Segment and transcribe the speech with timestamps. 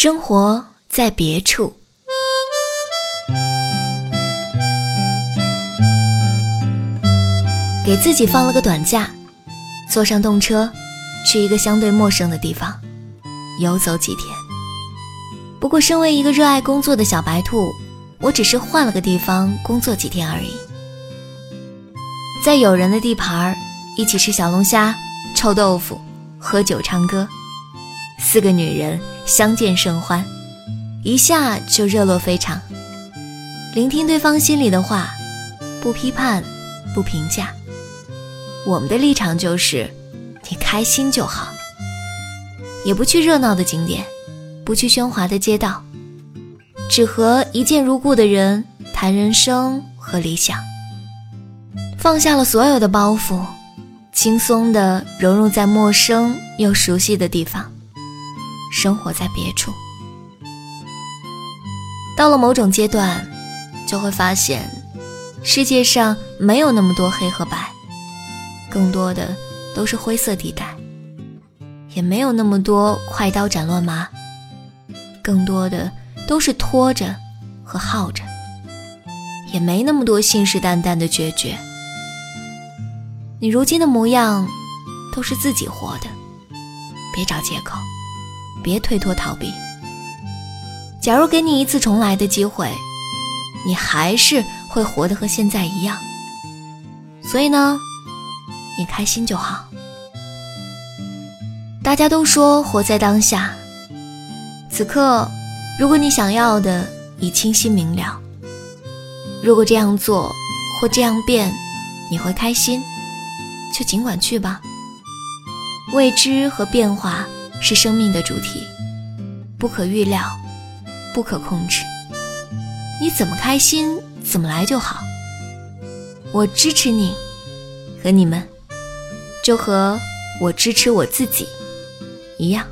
[0.00, 1.74] 生活在别处，
[7.84, 9.10] 给自己放了个短假，
[9.90, 10.70] 坐上动车，
[11.26, 12.80] 去一个相对陌生的地方
[13.58, 14.24] 游走几天。
[15.58, 17.68] 不过，身为一个热爱工作的小白兔，
[18.20, 20.52] 我只是换了个地方工作几天而已。
[22.44, 23.52] 在友人的地盘
[23.96, 24.94] 一起吃小龙虾、
[25.34, 26.00] 臭豆腐、
[26.38, 27.26] 喝酒、唱歌，
[28.18, 30.24] 四个女人相见甚欢，
[31.02, 32.60] 一下就热络非常。
[33.74, 35.10] 聆听对方心里的话，
[35.80, 36.42] 不批判，
[36.94, 37.52] 不评价。
[38.66, 39.88] 我们的立场就是，
[40.50, 41.48] 你开心就好。
[42.84, 44.04] 也不去热闹的景点，
[44.64, 45.82] 不去喧哗的街道，
[46.88, 50.58] 只和一见如故的人谈人生和理想。
[51.98, 53.40] 放下了所有的包袱，
[54.12, 57.70] 轻松地融入在陌生又熟悉的地方，
[58.72, 59.72] 生活在别处。
[62.16, 63.26] 到了某种阶段，
[63.86, 64.68] 就会发现，
[65.44, 67.70] 世界上没有那么多黑和白，
[68.68, 69.36] 更多的
[69.74, 70.64] 都是灰色地带；
[71.94, 74.08] 也没有那么多快刀斩乱麻，
[75.22, 75.90] 更多的
[76.26, 77.14] 都是拖着
[77.64, 78.24] 和耗着；
[79.52, 81.56] 也没那么多信誓旦旦的决绝。
[83.40, 84.48] 你如今的模样，
[85.14, 86.08] 都是自己活的，
[87.14, 87.78] 别找借口，
[88.68, 89.50] 别推脱逃避。
[91.00, 92.70] 假如给你一次重来的机会，
[93.66, 95.96] 你还是会活得和现在一样。
[97.24, 97.78] 所以呢，
[98.78, 99.64] 你开心就好。
[101.82, 103.54] 大家都说活在当下，
[104.70, 105.26] 此刻，
[105.80, 106.86] 如果你想要的
[107.18, 108.20] 已清晰明了，
[109.42, 110.30] 如果这样做
[110.78, 111.50] 或这样变，
[112.10, 112.82] 你会开心。
[113.74, 114.60] 就尽管去吧。
[115.94, 117.26] 未知和变化
[117.60, 118.66] 是生命的主题，
[119.58, 120.22] 不可预料，
[121.14, 121.82] 不可控制。
[123.00, 125.00] 你怎么开心怎么来就好。
[126.32, 127.14] 我支持你
[128.02, 128.46] 和你们，
[129.42, 129.98] 就和
[130.40, 131.46] 我支持我自己
[132.38, 132.66] 一样。